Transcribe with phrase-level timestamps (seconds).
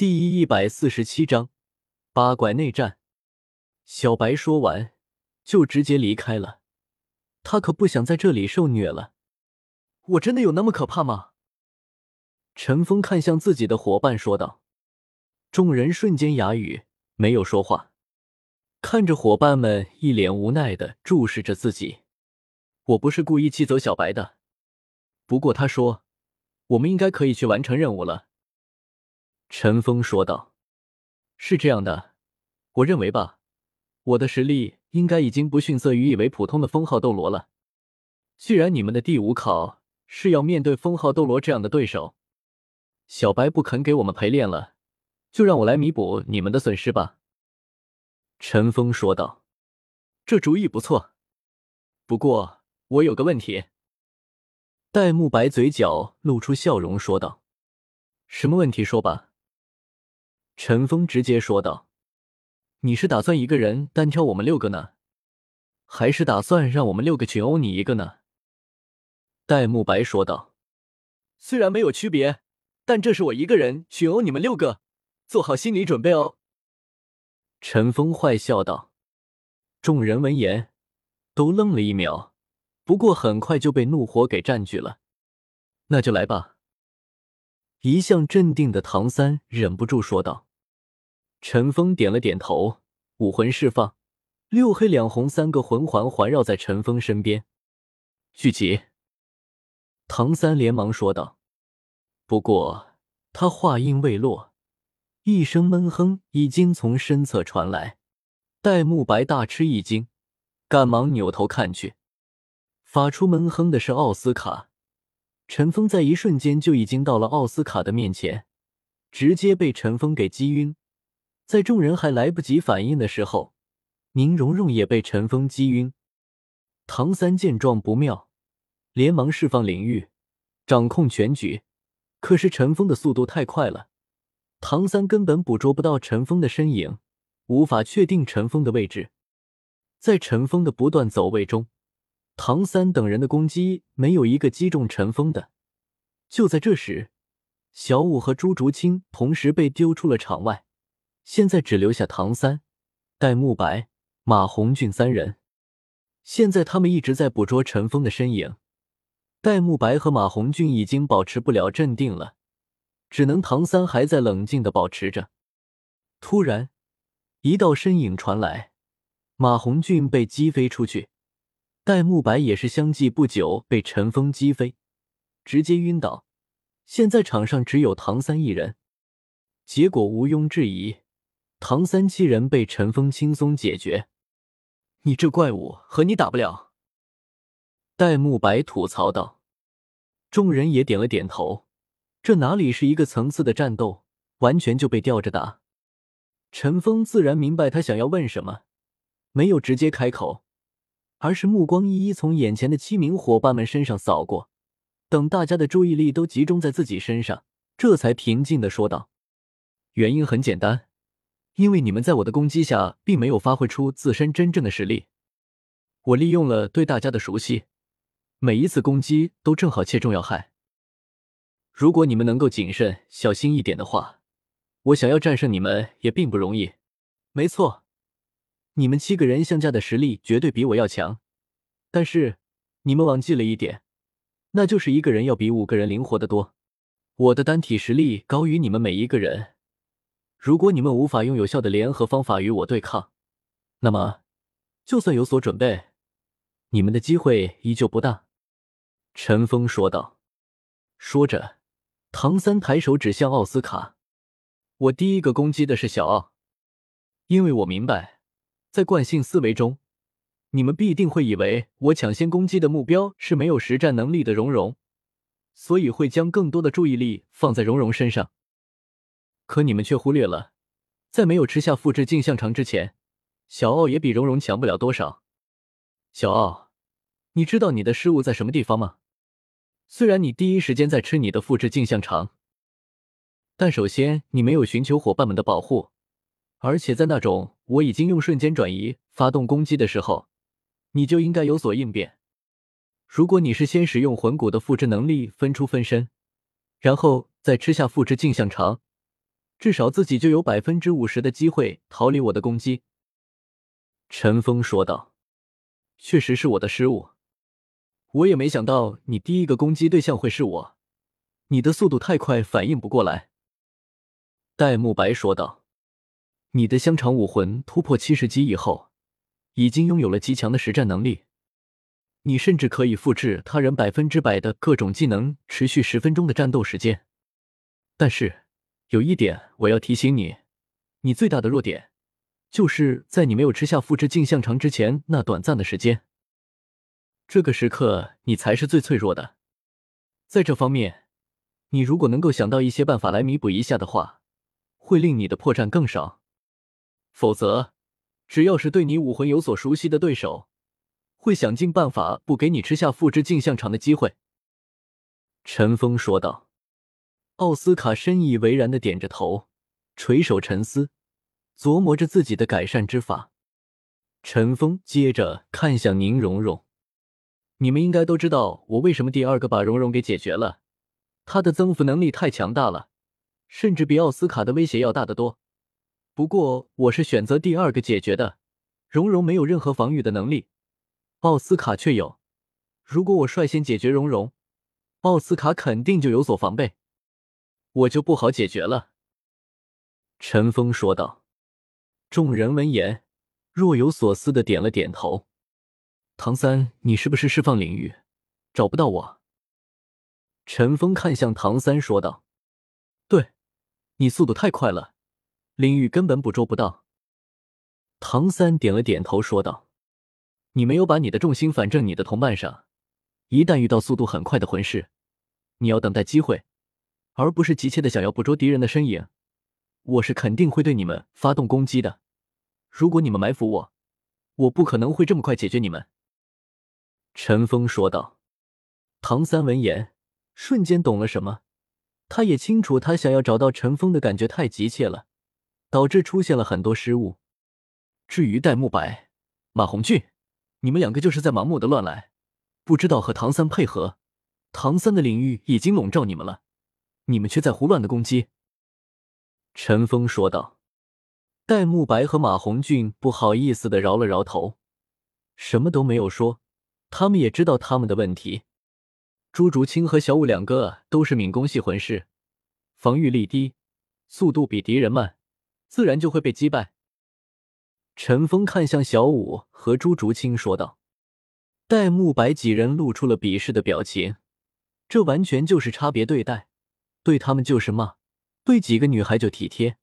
[0.00, 1.50] 第一百四十七章
[2.14, 2.96] 八拐内战。
[3.84, 4.94] 小白说完，
[5.44, 6.62] 就直接离开了。
[7.42, 9.12] 他可不想在这里受虐了。
[10.06, 11.32] 我真的有那么可怕吗？
[12.54, 14.62] 陈峰看向自己的伙伴说道。
[15.52, 16.84] 众人瞬间哑语，
[17.16, 17.92] 没有说话，
[18.80, 21.98] 看着伙伴们一脸无奈的注视着自己。
[22.84, 24.38] 我不是故意气走小白的，
[25.26, 26.02] 不过他说，
[26.68, 28.29] 我们应该可以去完成任务了。
[29.52, 30.54] 陈峰说道
[31.36, 32.14] ：“是这样的，
[32.74, 33.40] 我认为吧，
[34.04, 37.48] 我的实力应该已经不逊色于一位普通的封号斗罗了。
[38.38, 42.14] 既然你们的第五考是要面对封号斗罗这样的对手，
[43.08, 44.74] 小白不肯给我们陪练了，
[45.32, 47.18] 就让我来弥补你们的损失吧。”
[48.38, 49.42] 陈峰说道
[50.24, 51.10] ：“这主意不错，
[52.06, 53.64] 不过我有个问题。”
[54.92, 57.42] 戴沐白嘴角露出笑容说道
[58.28, 58.84] ：“什么问题？
[58.84, 59.26] 说吧。”
[60.62, 61.88] 陈峰直接说道
[62.84, 64.90] ：“你是打算一个人单挑我们六个呢，
[65.86, 68.16] 还是打算让我们六个群殴你一个呢？”
[69.46, 70.52] 戴沐白说道
[71.40, 72.42] ：“虽然没有区别，
[72.84, 74.82] 但这是我一个人群殴你们六个，
[75.26, 76.36] 做好心理准备哦。”
[77.62, 78.92] 陈峰坏笑道。
[79.80, 80.74] 众人闻言
[81.32, 82.34] 都愣了一秒，
[82.84, 84.98] 不过很快就被怒火给占据了。
[85.86, 86.58] 那就来吧。
[87.80, 90.48] 一向镇定的唐三忍不住说道。
[91.40, 92.80] 陈峰点了点头，
[93.16, 93.94] 武魂释放，
[94.50, 97.44] 六黑两红三个魂环环绕在陈峰身边。
[98.34, 98.82] 聚集！
[100.06, 101.38] 唐三连忙说道。
[102.26, 102.88] 不过
[103.32, 104.52] 他话音未落，
[105.22, 107.96] 一声闷哼已经从身侧传来。
[108.60, 110.08] 戴沐白大吃一惊，
[110.68, 111.94] 赶忙扭头看去，
[112.84, 114.68] 发出闷哼的是奥斯卡。
[115.48, 118.44] 陈峰在一瞬间就已经到了奥斯卡的面前，
[119.10, 120.76] 直接被陈峰给击晕。
[121.50, 123.54] 在众人还来不及反应的时候，
[124.12, 125.92] 宁荣荣也被陈峰击晕。
[126.86, 128.28] 唐三见状不妙，
[128.92, 130.10] 连忙释放领域，
[130.64, 131.62] 掌控全局。
[132.20, 133.88] 可是陈峰的速度太快了，
[134.60, 136.98] 唐三根本捕捉不到陈峰的身影，
[137.46, 139.10] 无法确定陈峰的位置。
[139.98, 141.66] 在陈峰的不断走位中，
[142.36, 145.50] 唐三等人的攻击没有一个击中陈峰的。
[146.28, 147.10] 就在这时，
[147.72, 150.64] 小五和朱竹清同时被丢出了场外。
[151.32, 152.60] 现在只留下唐三、
[153.16, 153.88] 戴沐白、
[154.24, 155.36] 马红俊三人。
[156.24, 158.56] 现在他们一直在捕捉陈峰的身影。
[159.40, 162.34] 戴沐白和马红俊已经保持不了镇定了，
[163.08, 165.30] 只能唐三还在冷静的保持着。
[166.18, 166.70] 突然，
[167.42, 168.72] 一道身影传来，
[169.36, 171.10] 马红俊被击飞出去，
[171.84, 174.74] 戴沐白也是相继不久被陈峰击飞，
[175.44, 176.24] 直接晕倒。
[176.86, 178.74] 现在场上只有唐三一人，
[179.64, 180.96] 结果毋庸置疑。
[181.60, 184.08] 唐三七人被陈峰轻松解决，
[185.02, 186.72] 你这怪物和你打不了。
[187.96, 189.40] 戴沐白吐槽道。
[190.30, 191.66] 众人也点了点头，
[192.22, 194.04] 这哪里是一个层次的战斗，
[194.38, 195.60] 完全就被吊着打。
[196.50, 198.62] 陈峰自然明白他想要问什么，
[199.32, 200.42] 没有直接开口，
[201.18, 204.48] 而是目光一一从眼前的七名伙伴们身上扫过，
[205.08, 207.44] 等大家的注意力都集中在自己身上，
[207.76, 209.10] 这才平静的说道
[209.94, 210.86] ：“原因很简单。”
[211.60, 215.04] 因为你们在我的攻击下，并没有发挥出自身真正的实力，
[216.04, 217.64] 我利用了对大家的熟悉，
[218.38, 220.52] 每一次攻击都正好切中要害。
[221.70, 224.22] 如果你们能够谨慎小心一点的话，
[224.84, 226.72] 我想要战胜你们也并不容易。
[227.32, 227.84] 没错，
[228.72, 231.18] 你们七个人相加的实力绝对比我要强，
[231.90, 232.38] 但是
[232.84, 233.82] 你们忘记了一点，
[234.52, 236.54] 那就是一个人要比五个人灵活的多。
[237.16, 239.48] 我的单体实力高于你们每一个人。
[240.40, 243.10] 如果你们无法用有效的联合方法与我对抗，
[243.80, 244.22] 那么
[244.86, 245.88] 就算有所准备，
[246.70, 248.24] 你们的机会依旧不大。”
[249.12, 250.16] 陈峰说道。
[250.96, 251.58] 说着，
[252.10, 253.96] 唐三抬手指向奥斯卡
[254.78, 256.32] ：“我第一个攻击的是小奥，
[257.26, 258.20] 因为我明白，
[258.70, 259.76] 在惯性思维中，
[260.52, 264.76] 你们必定会以为我抢先攻击的目标是没有实战能力的蓉蓉，
[265.52, 268.30] 所以会将更多的注意力放在蓉蓉身上。”
[269.50, 270.52] 可你们却忽略了，
[271.10, 272.94] 在没有吃下复制镜像肠之前，
[273.48, 275.24] 小奥也比蓉蓉强不了多少。
[276.12, 276.70] 小奥，
[277.32, 278.98] 你知道你的失误在什么地方吗？
[279.88, 282.30] 虽然你第一时间在吃你的复制镜像肠，
[283.56, 285.90] 但首先你没有寻求伙伴们的保护，
[286.58, 290.28] 而且在那种我已经用瞬间转移发动攻击的时候，
[290.92, 292.18] 你就应该有所应变。
[293.08, 296.08] 如果你是先使用魂骨的复制能力分出分身，
[296.78, 298.80] 然后再吃下复制镜像肠。
[299.60, 302.82] 至少自己就有百分之五十的机会逃离我的攻击。”
[304.08, 305.12] 陈峰说道
[305.96, 307.10] ：“确实是我的失误，
[308.12, 310.76] 我也没想到你第一个攻击对象会是我，
[311.48, 313.28] 你的速度太快，反应不过来。”
[314.56, 315.62] 戴沐白说道
[316.52, 318.90] ：“你的香肠武魂突破七十级以后，
[319.54, 321.24] 已经拥有了极强的实战能力，
[322.22, 327.06] 你甚至可以复制他人百分之百的各种技能，持续十分钟的战斗时间。
[327.96, 328.39] 但是
[328.90, 330.36] 有一点我要提醒你，
[331.00, 331.88] 你最大的弱点。”
[332.50, 336.02] 就是在你没有吃下复制镜像肠之前那短暂的时间，
[337.28, 339.36] 这个时刻你才是最脆弱的。
[340.26, 341.04] 在这方面，
[341.68, 344.20] 你如果能够想到一些办法来弥补一下的话，
[344.78, 346.20] 会令你的破绽更少。
[347.12, 347.72] 否则，
[348.26, 350.48] 只要是对你武魂有所熟悉的对手，
[351.16, 354.16] 会想尽办法不给你吃下复制镜像肠的机会。”
[355.44, 356.49] 陈峰说道。
[357.40, 359.48] 奥斯卡深以为然的点着头，
[359.96, 360.90] 垂首沉思。
[361.58, 363.30] 琢磨着自己的改善之法，
[364.22, 366.66] 陈峰接着看向宁荣荣
[367.56, 370.60] ：“你们应该都知道我为什么第二个把荣荣给解决了。
[371.24, 372.90] 他的增幅能力太强大了，
[373.48, 375.38] 甚至比奥斯卡的威胁要大得多。
[376.12, 378.36] 不过我是选择第二个解决的。
[378.86, 380.48] 荣荣没有任何防御的能力，
[381.20, 382.18] 奥斯卡却有。
[382.84, 384.34] 如果我率先解决荣荣，
[385.00, 386.74] 奥斯卡肯定就有所防备，
[387.72, 388.90] 我就不好解决了。”
[390.18, 391.20] 陈峰说道。
[392.10, 393.04] 众人闻言，
[393.52, 395.28] 若有所思的点了点头。
[396.16, 397.94] 唐三，你是不是释放领域，
[398.52, 399.20] 找不到我？
[400.44, 402.24] 陈峰看向唐三说道
[403.06, 403.30] ：“对，
[403.98, 404.94] 你速度太快了，
[405.54, 406.84] 领域根本捕捉不到。”
[408.00, 409.68] 唐三点了点头说道
[410.54, 412.64] ：“你没有把你的重心反正你的同伴上，
[413.28, 414.90] 一旦遇到速度很快的魂师，
[415.58, 416.42] 你要等待机会，
[417.20, 419.06] 而不是急切的想要捕捉敌人的身影。”
[419.82, 422.00] 我是肯定会对你们发动攻击的。
[422.68, 423.72] 如果你们埋伏我，
[424.36, 425.86] 我不可能会这么快解决你们。”
[427.14, 428.18] 陈峰说道。
[429.00, 429.94] 唐三闻言，
[430.34, 431.40] 瞬间懂了什么。
[432.08, 435.06] 他也清楚，他想要找到陈峰的感觉太急切了，
[435.70, 437.16] 导致出现了很多失误。
[438.06, 439.08] 至于戴沐白、
[439.52, 440.08] 马红俊，
[440.60, 442.10] 你们两个就是在盲目的乱来，
[442.64, 443.96] 不知道和唐三配合。
[444.52, 446.42] 唐三的领域已经笼罩你们了，
[447.10, 448.28] 你们却在胡乱的攻击。
[449.54, 450.58] 陈峰说道
[451.44, 454.58] ：“戴沐白和马红俊不好意思的摇了摇头，
[455.36, 456.40] 什么都没有说。
[456.88, 458.42] 他们也知道他们的问题。
[459.32, 462.08] 朱竹清和小舞两个都是敏攻系魂师，
[462.76, 463.54] 防御力低，
[464.08, 465.16] 速度比敌人慢，
[465.68, 466.72] 自然就会被击败。”
[467.94, 470.78] 陈峰看向小舞和朱竹清说道
[471.68, 474.16] ：“戴沐白几人露出了鄙视的表情，
[474.88, 476.48] 这完全就是差别对待，
[477.02, 477.94] 对他们就是骂。”
[478.44, 479.76] 对几个女孩就体贴，